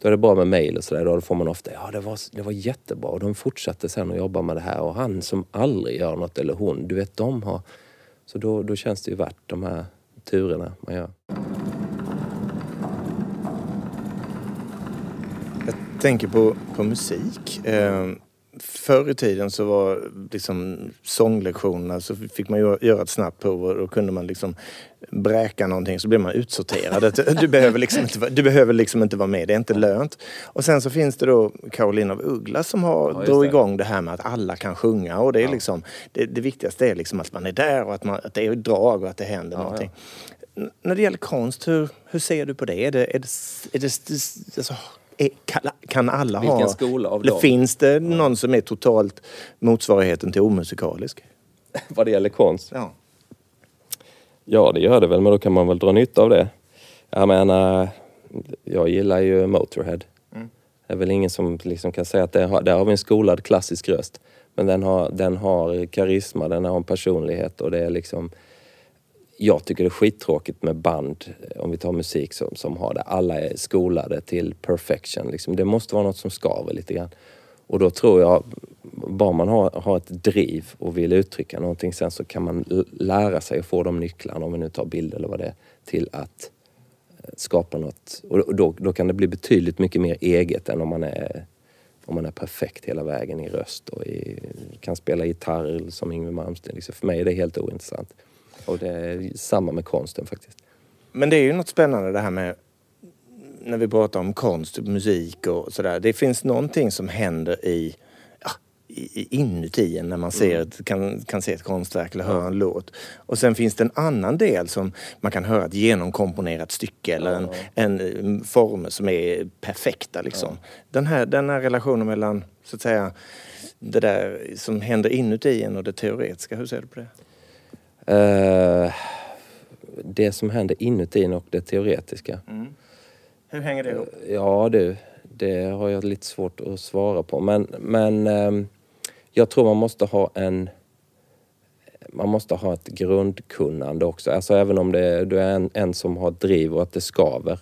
då 0.01 0.07
är 0.07 0.11
det 0.11 0.17
bra 0.17 0.35
med 0.35 0.47
mejl 0.47 0.77
och 0.77 0.83
sådär. 0.83 1.05
Då 1.05 1.21
får 1.21 1.35
man 1.35 1.47
ofta, 1.47 1.71
ja 1.73 1.89
det 1.91 1.99
var, 1.99 2.19
det 2.31 2.41
var 2.41 2.51
jättebra. 2.51 3.09
Och 3.09 3.19
de 3.19 3.35
fortsatte 3.35 3.89
sen 3.89 4.11
att 4.11 4.17
jobba 4.17 4.41
med 4.41 4.55
det 4.55 4.61
här 4.61 4.79
och 4.79 4.95
han 4.95 5.21
som 5.21 5.45
aldrig 5.51 5.99
gör 5.99 6.15
något 6.15 6.37
eller 6.37 6.53
hon, 6.53 6.87
du 6.87 6.95
vet 6.95 7.17
de 7.17 7.43
har... 7.43 7.61
Så 8.25 8.37
då, 8.37 8.63
då 8.63 8.75
känns 8.75 9.03
det 9.03 9.11
ju 9.11 9.17
värt 9.17 9.35
de 9.45 9.63
här 9.63 9.85
turerna 10.23 10.73
man 10.81 10.95
gör. 10.95 11.09
Jag 15.65 15.75
tänker 16.01 16.27
på, 16.27 16.55
på 16.75 16.83
musik. 16.83 17.65
Eh, 17.65 18.07
förr 18.59 19.09
i 19.09 19.15
tiden 19.15 19.51
så 19.51 19.65
var 19.65 20.11
liksom 20.31 20.79
sånglektionerna 21.03 21.99
så 21.99 22.15
fick 22.15 22.49
man 22.49 22.59
göra 22.59 23.01
ett 23.01 23.09
snabbt 23.09 23.39
prov 23.41 23.65
och 23.65 23.75
då 23.75 23.87
kunde 23.87 24.11
man 24.11 24.27
liksom 24.27 24.55
bräka 25.11 25.67
någonting 25.67 25.99
så 25.99 26.07
blev 26.07 26.21
man 26.21 26.31
utsorterad. 26.31 27.37
Du 27.41 27.47
behöver, 27.47 27.79
liksom 27.79 28.01
inte, 28.01 28.29
du 28.29 28.43
behöver 28.43 28.73
liksom 28.73 29.03
inte 29.03 29.17
vara 29.17 29.27
med, 29.27 29.47
det 29.47 29.53
är 29.53 29.57
inte 29.57 29.73
lönt. 29.73 30.17
Och 30.43 30.65
sen 30.65 30.81
så 30.81 30.89
finns 30.89 31.15
det 31.15 31.25
då 31.25 31.51
Caroline 31.71 32.11
av 32.11 32.21
Uggla 32.21 32.63
som 32.63 32.83
har 32.83 33.11
ja, 33.11 33.25
dragit 33.25 33.49
igång 33.49 33.77
det 33.77 33.83
här 33.83 34.01
med 34.01 34.13
att 34.13 34.25
alla 34.25 34.55
kan 34.55 34.75
sjunga 34.75 35.19
och 35.19 35.33
det 35.33 35.39
är 35.39 35.43
ja. 35.43 35.51
liksom 35.51 35.83
det, 36.11 36.25
det, 36.25 36.41
viktigaste 36.41 36.89
är 36.89 36.95
liksom 36.95 37.19
att 37.19 37.33
man 37.33 37.45
är 37.45 37.51
där 37.51 37.83
och 37.83 37.93
att, 37.93 38.03
man, 38.03 38.19
att 38.23 38.33
det 38.33 38.45
är 38.45 38.55
drag 38.55 39.03
och 39.03 39.09
att 39.09 39.17
det 39.17 39.23
händer 39.23 39.57
ja, 39.57 39.63
någonting. 39.63 39.91
När 40.81 40.95
det 40.95 41.01
gäller 41.01 41.17
konst, 41.17 41.67
hur, 41.67 41.89
hur 42.05 42.19
ser 42.19 42.45
du 42.45 42.53
på 42.53 42.65
det? 42.65 42.85
Är 42.85 42.91
det, 42.91 43.15
är 43.15 43.19
det, 43.19 43.27
är 43.73 43.79
det 43.79 44.17
alltså, 44.57 44.73
kan 45.87 46.09
alla 46.09 46.39
Vilken 46.39 46.57
ha... 46.57 46.67
skola 46.67 47.09
av 47.09 47.23
dem? 47.23 47.39
Finns 47.39 47.75
det 47.75 47.99
någon 47.99 48.37
som 48.37 48.53
är 48.53 48.61
totalt 48.61 49.21
motsvarigheten 49.59 50.31
till 50.31 50.41
omusikalisk? 50.41 51.23
Vad 51.87 52.07
det 52.07 52.11
gäller 52.11 52.29
konst? 52.29 52.71
Ja. 52.73 52.93
Ja, 54.51 54.71
det 54.71 54.79
gör 54.79 55.01
det 55.01 55.07
väl, 55.07 55.21
men 55.21 55.31
då 55.31 55.39
kan 55.39 55.51
man 55.51 55.67
väl 55.67 55.79
dra 55.79 55.91
nytta 55.91 56.21
av 56.21 56.29
det. 56.29 56.47
Jag 57.09 57.27
menar, 57.27 57.87
jag 58.63 58.89
gillar 58.89 59.19
ju 59.19 59.47
Motorhead. 59.47 59.99
Mm. 60.35 60.49
Det 60.87 60.93
är 60.93 60.97
väl 60.97 61.11
ingen 61.11 61.29
som 61.29 61.59
liksom 61.63 61.91
kan 61.91 62.05
säga 62.05 62.23
att 62.23 62.31
det 62.31 62.45
har, 62.45 62.61
där 62.61 62.77
har 62.77 62.85
vi 62.85 62.91
en 62.91 62.97
skolad 62.97 63.43
klassisk 63.43 63.89
röst. 63.89 64.21
Men 64.55 64.65
den 64.65 64.83
har, 64.83 65.09
den 65.11 65.37
har 65.37 65.85
karisma, 65.85 66.47
den 66.47 66.65
har 66.65 66.77
en 66.77 66.83
personlighet 66.83 67.61
och 67.61 67.71
det 67.71 67.79
är 67.79 67.89
liksom 67.89 68.29
jag 69.37 69.65
tycker 69.65 69.83
det 69.83 69.87
är 69.87 69.89
skittråkigt 69.89 70.63
med 70.63 70.75
band, 70.75 71.25
om 71.55 71.71
vi 71.71 71.77
tar 71.77 71.91
musik 71.91 72.33
som, 72.33 72.55
som 72.55 72.77
har 72.77 72.93
det. 72.93 73.01
Alla 73.01 73.39
är 73.39 73.55
skolade 73.55 74.21
till 74.21 74.55
perfection. 74.61 75.31
Liksom. 75.31 75.55
Det 75.55 75.65
måste 75.65 75.95
vara 75.95 76.07
något 76.07 76.17
som 76.17 76.31
skaver 76.31 76.73
lite 76.73 76.93
grann. 76.93 77.09
Och 77.67 77.79
då 77.79 77.89
tror 77.89 78.21
jag, 78.21 78.43
bara 79.09 79.31
man 79.31 79.47
har, 79.47 79.71
har 79.71 79.97
ett 79.97 80.23
driv 80.23 80.73
och 80.77 80.97
vill 80.97 81.13
uttrycka 81.13 81.59
någonting 81.59 81.93
sen 81.93 82.11
så 82.11 82.25
kan 82.25 82.43
man 82.43 82.85
lära 82.91 83.41
sig 83.41 83.59
att 83.59 83.65
få 83.65 83.83
de 83.83 83.99
nycklarna, 83.99 84.45
om 84.45 84.51
vi 84.51 84.57
nu 84.57 84.69
tar 84.69 84.85
bild 84.85 85.13
eller 85.13 85.27
vad 85.27 85.39
det 85.39 85.45
är, 85.45 85.53
till 85.85 86.09
att 86.11 86.51
eh, 87.23 87.29
skapa 87.37 87.77
något. 87.77 88.23
Och 88.29 88.55
då, 88.55 88.73
då 88.77 88.93
kan 88.93 89.07
det 89.07 89.13
bli 89.13 89.27
betydligt 89.27 89.79
mycket 89.79 90.01
mer 90.01 90.17
eget 90.21 90.69
än 90.69 90.81
om 90.81 90.87
man 90.87 91.03
är, 91.03 91.45
om 92.05 92.15
man 92.15 92.25
är 92.25 92.31
perfekt 92.31 92.85
hela 92.85 93.03
vägen 93.03 93.39
i 93.39 93.49
röst 93.49 93.89
och 93.89 94.05
i, 94.05 94.39
kan 94.79 94.95
spela 94.95 95.25
gitarr 95.25 95.89
som 95.89 96.11
Yngwie 96.11 96.31
Malmsteen. 96.31 96.75
Liksom 96.75 96.95
för 96.95 97.07
mig 97.07 97.19
är 97.19 97.25
det 97.25 97.33
helt 97.33 97.57
ointressant. 97.57 98.13
Och 98.65 98.77
det 98.77 98.87
är 98.87 99.31
samma 99.35 99.71
med 99.71 99.85
konsten 99.85 100.25
faktiskt. 100.25 100.57
Men 101.11 101.29
det 101.29 101.35
är 101.35 101.43
ju 101.43 101.53
något 101.53 101.69
spännande 101.69 102.11
det 102.11 102.19
här 102.19 102.31
med 102.31 102.55
när 103.63 103.77
vi 103.77 103.87
pratar 103.87 104.19
om 104.19 104.33
konst, 104.33 104.75
typ 104.75 104.85
musik 104.85 105.47
och 105.47 105.73
sådär. 105.73 105.99
Det 105.99 106.13
finns 106.13 106.43
någonting 106.43 106.91
som 106.91 107.07
händer 107.07 107.65
i, 107.65 107.95
inuti 109.29 109.97
en 109.97 110.09
när 110.09 110.17
man 110.17 110.31
ser 110.31 110.55
mm. 110.55 110.67
ett, 110.67 110.85
kan, 110.85 111.21
kan 111.21 111.41
se 111.41 111.53
ett 111.53 111.63
konstverk 111.63 112.15
eller 112.15 112.23
höra 112.23 112.47
en 112.47 112.57
låt. 112.57 112.91
Och 113.15 113.39
sen 113.39 113.55
finns 113.55 113.75
det 113.75 113.83
en 113.83 113.91
annan 113.93 114.37
del 114.37 114.67
som 114.67 114.91
man 115.19 115.31
kan 115.31 115.45
höra 115.45 115.65
ett 115.65 115.73
genomkomponerat 115.73 116.71
stycke 116.71 117.15
eller 117.15 117.33
en, 117.33 117.49
en, 117.75 117.99
en 117.99 118.43
form 118.43 118.85
som 118.89 119.09
är 119.09 119.47
perfekta 119.61 120.21
liksom. 120.21 120.57
Den, 120.91 121.07
här, 121.07 121.25
den 121.25 121.49
här 121.49 121.61
relationen 121.61 122.07
mellan, 122.07 122.43
så 122.63 122.75
att 122.75 122.81
säga, 122.81 123.11
det 123.79 123.99
där 123.99 124.53
som 124.55 124.81
händer 124.81 125.09
inuti 125.09 125.63
en 125.63 125.77
och 125.77 125.83
det 125.83 125.93
teoretiska, 125.93 126.55
hur 126.55 126.65
ser 126.65 126.81
du 126.81 126.87
på 126.87 126.99
det? 126.99 127.07
Uh, 128.13 128.93
det 130.03 130.31
som 130.31 130.49
händer 130.49 130.75
inuti 130.79 131.27
och 131.27 131.45
det 131.49 131.61
teoretiska. 131.61 132.39
Mm. 132.47 132.67
Hur 133.49 133.59
hänger 133.59 133.83
det 133.83 133.91
ihop? 133.91 134.07
Uh, 134.07 134.33
ja 134.33 134.69
du, 134.71 134.95
det 135.23 135.63
har 135.63 135.89
jag 135.89 136.03
lite 136.03 136.25
svårt 136.25 136.59
att 136.61 136.79
svara 136.79 137.23
på. 137.23 137.39
Men, 137.39 137.67
men 137.79 138.27
um, 138.27 138.67
jag 139.31 139.49
tror 139.49 139.65
man 139.65 139.77
måste 139.77 140.05
ha 140.05 140.31
en 140.33 140.69
man 142.13 142.29
måste 142.29 142.55
ha 142.55 142.73
ett 142.73 142.87
grundkunnande 142.87 144.05
också. 144.05 144.31
Alltså 144.31 144.53
även 144.53 144.77
om 144.77 144.91
det, 144.91 145.25
du 145.25 145.39
är 145.39 145.55
en, 145.55 145.69
en 145.73 145.93
som 145.93 146.17
har 146.17 146.31
driv 146.31 146.75
och 146.75 146.81
att 146.81 146.91
det 146.91 147.01
skaver. 147.01 147.59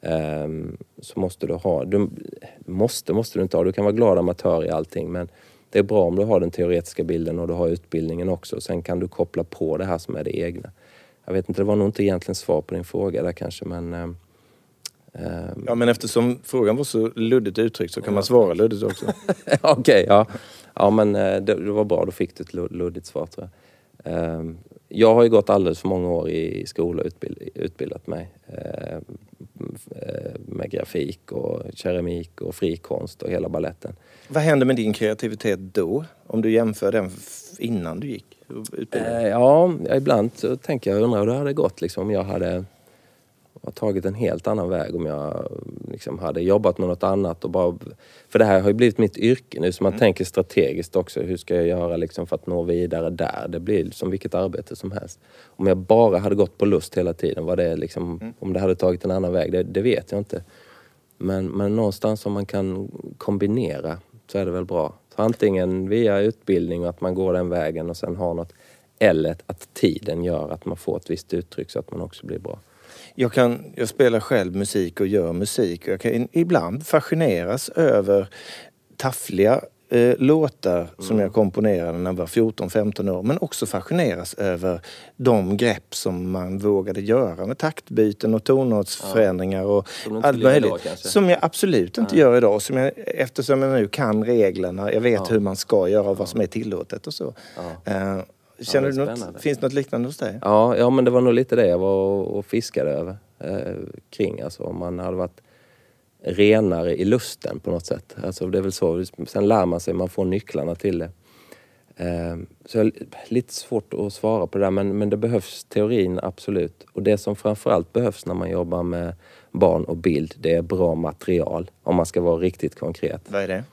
Um, 0.00 0.76
så 0.98 1.20
måste 1.20 1.46
du 1.46 1.54
ha, 1.54 1.84
du 1.84 2.10
måste, 2.58 3.12
måste 3.12 3.38
du 3.38 3.42
inte 3.42 3.56
ha, 3.56 3.64
du 3.64 3.72
kan 3.72 3.84
vara 3.84 3.94
glad 3.94 4.18
amatör 4.18 4.64
i 4.64 4.70
allting 4.70 5.12
men 5.12 5.28
det 5.70 5.78
är 5.78 5.82
bra 5.82 6.02
om 6.02 6.16
du 6.16 6.24
har 6.24 6.40
den 6.40 6.50
teoretiska 6.50 7.04
bilden 7.04 7.38
och 7.38 7.48
du 7.48 7.54
har 7.54 7.68
utbildningen 7.68 8.28
också. 8.28 8.60
Sen 8.60 8.82
kan 8.82 9.00
du 9.00 9.08
koppla 9.08 9.44
på 9.44 9.76
det 9.76 9.84
här 9.84 9.98
som 9.98 10.16
är 10.16 10.24
det 10.24 10.38
egna. 10.38 10.70
Jag 11.24 11.32
vet 11.32 11.48
inte, 11.48 11.60
det 11.60 11.66
var 11.66 11.76
nog 11.76 11.88
inte 11.88 12.02
egentligen 12.02 12.34
svar 12.34 12.60
på 12.60 12.74
din 12.74 12.84
fråga 12.84 13.22
där 13.22 13.32
kanske 13.32 13.64
men... 13.64 13.94
Eh, 13.94 14.08
ja 15.66 15.74
men 15.74 15.88
eftersom 15.88 16.38
frågan 16.44 16.76
var 16.76 16.84
så 16.84 17.08
luddigt 17.08 17.58
uttryckt 17.58 17.94
så 17.94 18.02
kan 18.02 18.14
man 18.14 18.22
svara 18.22 18.54
luddigt 18.54 18.82
också. 18.82 19.06
Okej, 19.60 19.72
okay, 19.80 20.04
ja. 20.04 20.26
Ja 20.76 20.90
men 20.90 21.16
eh, 21.16 21.36
det, 21.36 21.54
det, 21.54 21.72
var 21.72 21.84
bra, 21.84 22.04
då 22.04 22.12
fick 22.12 22.36
du 22.36 22.42
ett 22.42 22.72
luddigt 22.72 23.06
svar 23.06 23.26
tror 23.26 23.48
jag. 24.02 24.12
Eh, 24.12 24.44
jag 24.88 25.14
har 25.14 25.22
ju 25.22 25.28
gått 25.28 25.50
alldeles 25.50 25.80
för 25.80 25.88
många 25.88 26.08
år 26.08 26.28
i 26.28 26.66
skola 26.66 27.02
och 27.02 27.06
utbild, 27.06 27.38
utbildat 27.54 28.06
mig. 28.06 28.28
Eh, 28.48 28.98
med 30.38 30.70
grafik 30.70 31.32
och 31.32 31.62
keramik 31.74 32.40
och 32.40 32.54
frikonst 32.54 33.22
och 33.22 33.30
hela 33.30 33.48
balletten. 33.48 33.96
Vad 34.28 34.42
händer 34.42 34.66
med 34.66 34.76
din 34.76 34.92
kreativitet 34.92 35.58
då? 35.60 36.04
Om 36.26 36.42
du 36.42 36.50
jämför 36.50 36.92
den 36.92 37.10
innan 37.58 38.00
du 38.00 38.08
gick 38.08 38.38
utbildningen? 38.72 39.20
Eh, 39.20 39.28
ja, 39.28 39.72
ibland 39.96 40.30
så 40.34 40.56
tänker 40.56 40.90
jag, 40.90 41.02
undrar 41.02 41.20
hur 41.20 41.26
det 41.26 41.34
hade 41.34 41.52
gått 41.52 41.80
liksom, 41.80 42.02
om 42.02 42.10
jag 42.10 42.24
hade 42.24 42.64
tagit 43.74 44.04
en 44.04 44.14
helt 44.14 44.46
annan 44.46 44.68
väg 44.68 44.96
om 44.96 45.06
jag 45.06 45.52
liksom 45.90 46.18
hade 46.18 46.40
jobbat 46.40 46.78
med 46.78 46.88
något 46.88 47.02
annat 47.02 47.44
och 47.44 47.50
bara... 47.50 47.78
För 48.28 48.38
det 48.38 48.44
här 48.44 48.60
har 48.60 48.68
ju 48.68 48.74
blivit 48.74 48.98
mitt 48.98 49.18
yrke 49.18 49.60
nu 49.60 49.72
så 49.72 49.82
man 49.82 49.92
mm. 49.92 49.98
tänker 49.98 50.24
strategiskt 50.24 50.96
också. 50.96 51.20
Hur 51.20 51.36
ska 51.36 51.54
jag 51.54 51.66
göra 51.66 51.96
liksom 51.96 52.26
för 52.26 52.36
att 52.36 52.46
nå 52.46 52.62
vidare 52.62 53.10
där? 53.10 53.46
Det 53.48 53.60
blir 53.60 53.90
som 53.90 54.10
vilket 54.10 54.34
arbete 54.34 54.76
som 54.76 54.92
helst. 54.92 55.20
Om 55.44 55.66
jag 55.66 55.76
bara 55.76 56.18
hade 56.18 56.34
gått 56.34 56.58
på 56.58 56.64
lust 56.64 56.96
hela 56.96 57.12
tiden, 57.12 57.44
vad 57.44 57.58
det 57.58 57.76
liksom, 57.76 58.18
mm. 58.20 58.34
om 58.38 58.52
det 58.52 58.60
hade 58.60 58.74
tagit 58.74 59.04
en 59.04 59.10
annan 59.10 59.32
väg, 59.32 59.52
det, 59.52 59.62
det 59.62 59.80
vet 59.80 60.12
jag 60.12 60.20
inte. 60.20 60.42
Men, 61.18 61.46
men 61.46 61.76
någonstans 61.76 62.26
om 62.26 62.32
man 62.32 62.46
kan 62.46 62.90
kombinera 63.18 63.98
så 64.26 64.38
är 64.38 64.46
det 64.46 64.52
väl 64.52 64.64
bra. 64.64 64.94
Så 65.16 65.22
antingen 65.22 65.88
via 65.88 66.20
utbildning 66.20 66.82
och 66.82 66.88
att 66.88 67.00
man 67.00 67.14
går 67.14 67.32
den 67.32 67.48
vägen 67.48 67.90
och 67.90 67.96
sen 67.96 68.16
har 68.16 68.34
något. 68.34 68.52
Eller 68.98 69.36
att 69.46 69.74
tiden 69.74 70.24
gör 70.24 70.50
att 70.50 70.64
man 70.64 70.76
får 70.76 70.96
ett 70.96 71.10
visst 71.10 71.34
uttryck 71.34 71.70
så 71.70 71.78
att 71.78 71.90
man 71.90 72.00
också 72.00 72.26
blir 72.26 72.38
bra. 72.38 72.58
Jag, 73.14 73.32
kan, 73.32 73.72
jag 73.76 73.88
spelar 73.88 74.20
själv 74.20 74.56
musik 74.56 75.00
och 75.00 75.06
gör 75.06 75.32
musik. 75.32 75.88
Jag 75.88 76.00
kan 76.00 76.28
ibland 76.32 76.86
fascineras 76.86 77.68
över 77.68 78.28
taffliga 78.96 79.60
eh, 79.88 80.14
låtar 80.18 80.78
mm. 80.78 80.88
som 80.98 81.18
jag 81.18 81.32
komponerade 81.32 81.98
när 81.98 82.10
jag 82.10 82.16
var 82.16 82.26
14-15 82.26 83.10
år. 83.10 83.22
Men 83.22 83.38
också 83.38 83.66
fascineras 83.66 84.34
över 84.34 84.80
de 85.16 85.56
grepp 85.56 85.94
som 85.94 86.30
man 86.30 86.58
vågade 86.58 87.00
göra 87.00 87.46
med 87.46 87.58
taktbyten 87.58 88.34
och 88.34 88.44
tonartsförändringar 88.44 89.62
ja. 89.62 89.66
och 89.66 89.88
allt 90.22 90.42
möjligt. 90.42 90.66
Idag, 90.66 90.98
som 90.98 91.30
jag 91.30 91.38
absolut 91.42 91.98
inte 91.98 92.16
ja. 92.16 92.20
gör 92.20 92.36
idag. 92.36 92.62
Som 92.62 92.76
jag, 92.76 92.92
eftersom 92.96 93.62
jag 93.62 93.72
nu 93.72 93.88
kan 93.88 94.24
reglerna, 94.24 94.92
jag 94.92 95.00
vet 95.00 95.20
ja. 95.20 95.26
hur 95.30 95.40
man 95.40 95.56
ska 95.56 95.88
göra 95.88 96.10
och 96.10 96.18
vad 96.18 96.28
som 96.28 96.40
är 96.40 96.46
tillåtet 96.46 97.06
och 97.06 97.14
så. 97.14 97.24
Uh, 97.88 98.20
Känner 98.60 98.90
du 98.90 99.04
något, 99.04 99.42
finns 99.42 99.60
något 99.60 99.72
liknande 99.72 100.08
hos 100.08 100.16
dig? 100.16 100.38
Ja, 100.42 100.76
ja, 100.76 100.90
men 100.90 101.04
det 101.04 101.10
var 101.10 101.20
nog 101.20 101.34
lite 101.34 101.56
det 101.56 101.66
jag 101.66 101.78
var 101.78 102.22
och 102.22 102.46
fiskade 102.46 102.90
över, 102.90 103.16
eh, 103.38 103.74
kring. 104.10 104.40
Alltså 104.40 104.62
om 104.62 104.78
man 104.78 104.98
hade 104.98 105.16
varit 105.16 105.40
renare 106.22 106.96
i 106.96 107.04
lusten 107.04 107.60
på 107.60 107.70
något 107.70 107.86
sätt. 107.86 108.16
Alltså 108.24 108.46
det 108.46 108.58
är 108.58 108.62
väl 108.62 108.72
så. 108.72 109.04
Sen 109.26 109.48
lär 109.48 109.66
man 109.66 109.80
sig, 109.80 109.94
man 109.94 110.08
får 110.08 110.24
nycklarna 110.24 110.74
till 110.74 110.98
det. 110.98 111.10
Eh, 111.96 112.36
så 112.64 112.78
jag, 112.78 112.92
lite 113.28 113.54
svårt 113.54 113.94
att 113.94 114.12
svara 114.12 114.46
på 114.46 114.58
det 114.58 114.64
där 114.64 114.70
men, 114.70 114.98
men 114.98 115.10
det 115.10 115.16
behövs 115.16 115.64
teorin 115.64 116.20
absolut. 116.22 116.86
Och 116.92 117.02
det 117.02 117.18
som 117.18 117.36
framförallt 117.36 117.92
behövs 117.92 118.26
när 118.26 118.34
man 118.34 118.50
jobbar 118.50 118.82
med 118.82 119.14
barn 119.52 119.84
och 119.84 119.96
bild, 119.96 120.34
det 120.38 120.54
är 120.54 120.62
bra 120.62 120.94
material. 120.94 121.70
Om 121.82 121.96
man 121.96 122.06
ska 122.06 122.20
vara 122.20 122.36
riktigt 122.36 122.78
konkret. 122.78 123.22
Vad 123.28 123.42
är 123.42 123.48
det? 123.48 123.64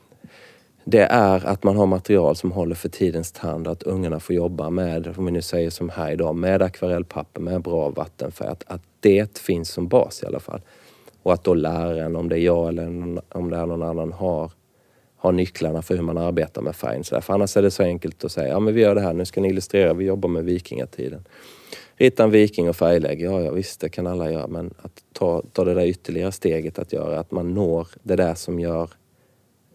Det 0.85 1.03
är 1.03 1.45
att 1.45 1.63
man 1.63 1.75
har 1.75 1.85
material 1.85 2.35
som 2.35 2.51
håller 2.51 2.75
för 2.75 2.89
tidens 2.89 3.31
tand 3.31 3.67
att 3.67 3.83
ungarna 3.83 4.19
får 4.19 4.35
jobba 4.35 4.69
med, 4.69 5.13
om 5.17 5.25
vi 5.25 5.31
nu 5.31 5.41
säger 5.41 5.69
som 5.69 5.89
här 5.89 6.11
idag, 6.11 6.35
med 6.35 6.61
akvarellpapper, 6.61 7.41
med 7.41 7.61
bra 7.61 7.89
vattenfärg. 7.89 8.47
Att, 8.47 8.63
att 8.67 8.81
det 8.99 9.37
finns 9.37 9.69
som 9.69 9.87
bas 9.87 10.23
i 10.23 10.25
alla 10.25 10.39
fall. 10.39 10.61
Och 11.23 11.33
att 11.33 11.43
då 11.43 11.53
läraren, 11.53 12.15
om 12.15 12.29
det 12.29 12.35
är 12.35 12.39
jag 12.39 12.67
eller 12.67 12.87
om 13.29 13.49
det 13.49 13.57
är 13.57 13.65
någon 13.65 13.83
annan, 13.83 14.11
har, 14.11 14.51
har 15.17 15.31
nycklarna 15.31 15.81
för 15.81 15.95
hur 15.95 16.03
man 16.03 16.17
arbetar 16.17 16.61
med 16.61 16.75
färgen. 16.75 17.03
Så 17.03 17.21
för 17.21 17.33
annars 17.33 17.57
är 17.57 17.61
det 17.61 17.71
så 17.71 17.83
enkelt 17.83 18.23
att 18.23 18.31
säga, 18.31 18.47
ja 18.47 18.59
men 18.59 18.73
vi 18.73 18.81
gör 18.81 18.95
det 18.95 19.01
här, 19.01 19.13
nu 19.13 19.25
ska 19.25 19.41
ni 19.41 19.49
illustrera, 19.49 19.93
vi 19.93 20.05
jobbar 20.05 20.29
med 20.29 20.45
vikingatiden. 20.45 21.27
Rita 21.95 22.23
en 22.23 22.31
viking 22.31 22.69
och 22.69 22.75
färglägg, 22.75 23.21
ja, 23.21 23.41
ja 23.41 23.51
visst 23.51 23.81
det 23.81 23.89
kan 23.89 24.07
alla 24.07 24.31
göra 24.31 24.47
men 24.47 24.73
att 24.81 25.03
ta, 25.13 25.43
ta 25.51 25.63
det 25.63 25.73
där 25.73 25.85
ytterligare 25.85 26.31
steget 26.31 26.79
att 26.79 26.93
göra, 26.93 27.19
att 27.19 27.31
man 27.31 27.53
når 27.53 27.87
det 28.03 28.15
där 28.15 28.35
som 28.35 28.59
gör 28.59 28.89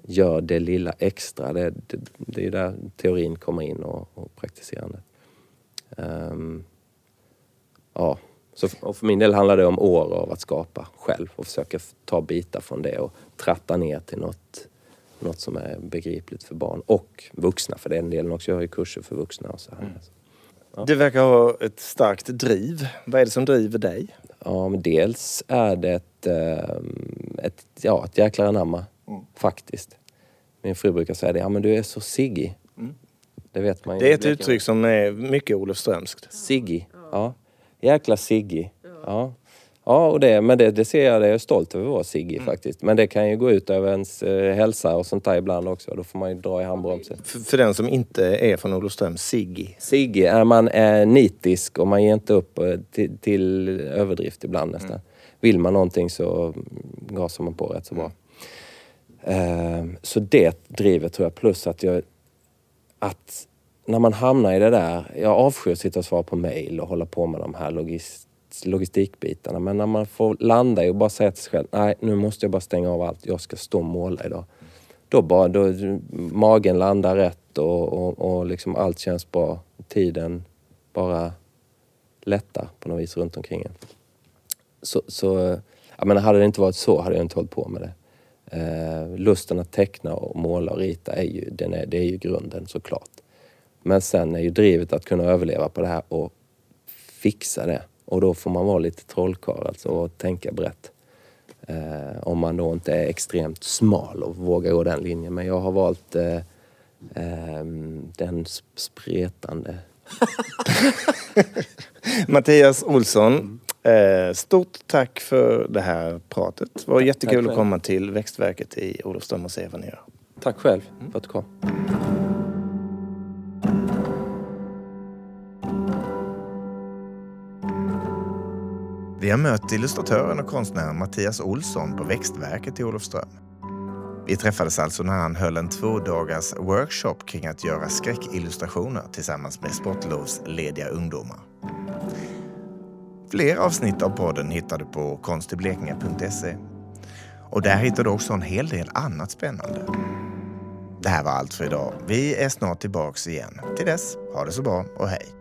gör 0.09 0.41
det 0.41 0.59
lilla 0.59 0.93
extra. 0.99 1.53
Det, 1.53 1.71
det, 1.87 1.99
det 2.17 2.41
är 2.41 2.45
ju 2.45 2.51
där 2.51 2.75
teorin 2.97 3.37
kommer 3.37 3.63
in 3.63 3.83
och, 3.83 4.09
och 4.15 4.37
praktiserandet. 4.37 5.01
Um, 5.97 6.65
ja, 7.95 8.19
så 8.55 8.69
för, 8.69 8.93
för 8.93 9.07
min 9.07 9.19
del 9.19 9.35
handlar 9.35 9.57
det 9.57 9.67
om 9.67 9.79
år 9.79 10.15
av 10.15 10.33
att 10.33 10.41
skapa 10.41 10.89
själv 10.97 11.29
och 11.37 11.47
försöka 11.47 11.79
ta 12.05 12.21
bitar 12.21 12.61
från 12.61 12.83
det 12.83 12.99
och 12.99 13.13
tratta 13.37 13.77
ner 13.77 14.01
till 14.01 14.19
något, 14.19 14.69
något 15.21 15.41
som 15.41 15.57
är 15.57 15.79
begripligt 15.83 16.45
för 16.45 16.55
barn 16.55 16.83
och 16.87 17.25
vuxna 17.33 17.79
för 17.79 17.91
den 17.91 18.11
delen 18.11 18.33
också. 18.33 18.51
Jag 18.51 18.57
har 18.57 18.63
ju 18.63 18.69
kurser 18.69 19.03
för 19.03 19.17
vuxna 19.17 19.51
och 19.51 19.61
så 19.61 19.71
här. 19.71 19.83
Mm. 19.83 19.93
Ja. 20.77 20.85
Du 20.85 20.95
verkar 20.95 21.23
ha 21.23 21.57
ett 21.61 21.81
starkt 21.81 22.27
driv. 22.27 22.87
Vad 23.05 23.21
är 23.21 23.25
det 23.25 23.31
som 23.31 23.45
driver 23.45 23.79
dig? 23.79 24.17
Ja, 24.45 24.73
dels 24.79 25.43
är 25.49 25.77
det 25.77 25.91
ett, 25.91 26.27
ehm, 26.27 27.37
ett, 27.43 27.67
ja, 27.81 28.05
ett 28.05 28.19
jäkla 28.19 28.49
anamma. 28.49 28.85
Mm. 29.09 29.21
Faktiskt. 29.35 29.98
Min 30.63 30.75
fru 30.75 30.93
brukar 30.93 31.15
säga 31.15 31.33
det, 31.33 31.39
ja 31.39 31.49
men 31.49 31.63
du 31.63 31.75
är 31.75 31.83
så 31.83 32.01
Siggy. 32.01 32.51
Mm. 32.79 32.95
Det 33.53 33.61
vet 33.61 33.85
man 33.85 33.99
ju. 33.99 34.05
Det 34.05 34.11
är 34.11 34.15
ett 34.15 34.27
uttryck 34.27 34.63
som 34.63 34.85
är 34.85 35.13
mycket 35.13 35.57
olofströmskt. 35.57 36.33
Siggy, 36.33 36.85
ja. 37.13 37.35
Jäkla 37.81 38.17
Siggy. 38.17 38.69
Ja. 39.07 39.35
Ja, 39.89 40.11
och 40.11 40.21
det, 40.21 40.41
men 40.41 40.59
det, 40.59 40.71
det 40.71 40.85
ser 40.85 41.05
jag, 41.05 41.21
det 41.21 41.27
är 41.27 41.31
jag 41.31 41.41
stolt 41.41 41.75
över 41.75 41.85
att 41.85 41.93
vara 41.93 42.05
Siggy 42.05 42.35
mm. 42.35 42.47
faktiskt. 42.47 42.83
Men 42.83 42.97
det 42.97 43.07
kan 43.07 43.31
ju 43.31 43.37
gå 43.37 43.51
ut 43.51 43.71
över 43.71 43.91
ens 43.91 44.23
eh, 44.23 44.55
hälsa 44.55 44.97
och 44.97 45.07
sånt 45.07 45.25
där 45.25 45.37
ibland 45.37 45.69
också. 45.69 45.95
Då 45.95 46.05
får 46.05 46.19
man 46.19 46.31
ju 46.31 46.41
dra 46.41 46.63
i 46.63 46.65
handbromsen. 46.65 47.17
För, 47.25 47.39
för 47.39 47.57
den 47.57 47.75
som 47.75 47.89
inte 47.89 48.25
är 48.25 48.57
från 48.57 48.73
Olofström, 48.73 49.17
Siggy? 49.17 49.67
Siggy 49.79 50.23
är 50.23 50.45
man 50.45 50.69
är 50.69 51.07
nitisk 51.07 51.79
och 51.79 51.87
man 51.87 52.03
ger 52.03 52.13
inte 52.13 52.33
upp 52.33 52.59
eh, 52.59 52.75
till, 52.91 53.19
till 53.19 53.69
överdrift 53.81 54.45
ibland 54.45 54.73
nästan. 54.73 54.91
Mm. 54.91 55.03
Vill 55.41 55.59
man 55.59 55.73
någonting 55.73 56.11
så 56.11 56.55
gasar 57.09 57.45
man 57.45 57.55
på 57.55 57.67
rätt 57.67 57.87
så 57.87 57.95
bra. 57.95 58.13
Ehm, 59.25 59.97
så 60.03 60.21
det 60.21 60.69
drivet 60.69 61.13
tror 61.13 61.27
jag, 61.27 61.35
plus 61.35 61.67
att 61.67 61.83
jag... 61.83 62.03
Att 62.99 63.47
när 63.87 63.99
man 63.99 64.13
hamnar 64.13 64.55
i 64.55 64.59
det 64.59 64.71
där, 64.71 65.05
jag 65.17 65.33
avskyr 65.33 65.73
att 65.73 65.79
sitta 65.79 65.99
och 65.99 66.05
svara 66.05 66.23
på 66.23 66.37
mejl 66.37 66.81
och 66.81 66.89
hålla 66.89 67.07
på 67.07 67.27
med 67.27 67.41
de 67.41 67.55
här 67.55 67.71
logist, 67.71 68.29
logistikbitarna. 68.65 69.59
Men 69.59 69.77
när 69.77 69.87
man 69.87 70.07
får 70.07 70.37
landa 70.41 70.85
i 70.85 70.91
och 70.91 70.95
bara 70.95 71.11
säga 71.11 71.31
till 71.31 71.43
sig 71.43 71.51
själv, 71.51 71.67
nej 71.71 71.95
nu 72.01 72.15
måste 72.15 72.45
jag 72.45 72.51
bara 72.51 72.61
stänga 72.61 72.91
av 72.91 73.03
allt, 73.03 73.27
jag 73.27 73.41
ska 73.41 73.57
stå 73.57 73.79
och 73.79 73.85
måla 73.85 74.25
idag. 74.25 74.45
Då 75.09 75.23
bara, 75.23 75.49
då, 75.49 75.73
magen 76.13 76.79
landar 76.79 77.17
rätt 77.17 77.59
och, 77.59 77.93
och, 77.93 78.19
och 78.19 78.47
liksom 78.47 78.77
allt 78.77 78.99
känns 78.99 79.31
bra. 79.31 79.61
Tiden 79.89 80.45
bara 80.93 81.33
lättar 82.23 82.69
på 82.81 82.89
något 82.89 83.01
vis 83.01 83.17
runt 83.17 83.37
omkring 83.37 83.63
en. 83.63 83.73
Så, 84.83 85.03
så 85.07 85.39
eh, 85.39 85.59
jag 85.97 86.07
menar, 86.07 86.21
hade 86.21 86.39
det 86.39 86.45
inte 86.45 86.61
varit 86.61 86.77
så 86.77 87.01
hade 87.01 87.17
jag 87.17 87.25
inte 87.25 87.35
hållit 87.35 87.51
på 87.51 87.69
med 87.69 87.83
det. 87.83 87.93
Eh, 88.51 89.17
lusten 89.17 89.59
att 89.59 89.73
teckna 89.73 90.15
och 90.15 90.37
måla 90.37 90.73
och 90.73 90.79
rita 90.79 91.13
är 91.13 91.23
ju, 91.23 91.51
den 91.51 91.75
är, 91.75 91.87
det 91.87 91.99
är 91.99 92.05
ju 92.05 92.17
grunden 92.17 92.67
såklart. 92.67 93.11
Men 93.83 94.01
sen 94.01 94.35
är 94.35 94.41
ju 94.41 94.51
drivet 94.51 94.93
att 94.93 95.05
kunna 95.05 95.25
överleva 95.25 95.69
på 95.69 95.81
det 95.81 95.87
här 95.87 96.03
och 96.09 96.33
fixa 97.21 97.67
det. 97.67 97.83
Och 98.05 98.21
då 98.21 98.35
får 98.35 98.51
man 98.51 98.67
vara 98.67 98.79
lite 98.79 99.05
trollkarl 99.05 99.67
alltså 99.67 99.89
och 99.89 100.19
tänka 100.19 100.53
brett. 100.53 100.93
Eh, 101.69 102.23
om 102.23 102.39
man 102.39 102.57
då 102.57 102.73
inte 102.73 102.93
är 102.93 103.07
extremt 103.07 103.65
smal 103.65 104.23
och 104.23 104.37
vågar 104.37 104.73
gå 104.73 104.85
den 104.85 105.01
linjen. 105.01 105.35
Men 105.35 105.47
jag 105.47 105.61
har 105.61 105.73
valt 105.73 106.15
eh, 106.15 106.37
eh, 107.15 107.65
den 108.17 108.47
spretande. 108.75 109.79
Mattias 112.29 112.83
Olsson, 112.83 113.61
eh, 113.89 114.33
stort 114.33 114.79
tack 114.87 115.21
för 115.21 115.67
det 115.71 115.81
här 115.81 116.21
pratet. 116.29 116.69
Det 116.75 116.91
var 116.93 117.01
jättekul 117.01 117.49
att 117.49 117.55
komma 117.55 117.79
till 117.79 118.11
Växtverket 118.11 118.79
i 118.79 119.01
Olofström 119.05 119.45
och 119.45 119.51
se 119.51 119.69
vad 119.69 119.81
ni 119.81 119.87
gör. 119.87 120.01
Tack 120.41 120.59
själv 120.59 120.81
för 121.11 121.19
att 121.19 121.23
du 121.23 121.29
kom. 121.29 121.45
Vi 129.21 129.31
har 129.31 129.39
mött 129.39 129.73
illustratören 129.73 130.39
och 130.39 130.47
konstnären 130.47 130.99
Mattias 130.99 131.41
Olsson 131.41 131.97
på 131.97 132.05
Växtverket 132.05 132.81
i 132.81 132.85
Olofström. 132.85 133.29
Vi 134.27 134.37
träffades 134.37 134.79
alltså 134.79 135.03
när 135.03 135.13
han 135.13 135.37
höll 135.37 135.57
en 135.57 135.69
två 135.69 135.99
dagars 135.99 136.55
workshop 136.57 137.15
kring 137.27 137.47
att 137.47 137.65
göra 137.65 137.89
skräckillustrationer 137.89 139.03
tillsammans 139.13 139.61
med 139.61 139.75
sportlovslediga 139.75 140.89
ungdomar. 140.89 141.48
Fler 143.31 143.57
avsnitt 143.57 144.03
av 144.03 144.11
podden 144.11 144.51
hittar 144.51 144.79
du 144.79 144.85
på 144.85 145.17
konstiblekinge.se. 145.17 146.57
Och 147.51 147.63
där 147.63 147.77
hittar 147.77 148.05
du 148.05 148.11
också 148.11 148.33
en 148.33 148.43
hel 148.43 148.69
del 148.69 148.91
annat 148.95 149.31
spännande. 149.31 149.87
Det 151.03 151.09
här 151.09 151.25
var 151.25 151.31
allt 151.31 151.55
för 151.55 151.65
idag. 151.65 151.93
Vi 152.07 152.35
är 152.35 152.49
snart 152.49 152.81
tillbaks 152.81 153.27
igen. 153.27 153.61
Till 153.77 153.87
dess, 153.87 154.17
ha 154.35 154.45
det 154.45 154.53
så 154.53 154.63
bra 154.63 154.85
och 154.97 155.09
hej! 155.09 155.38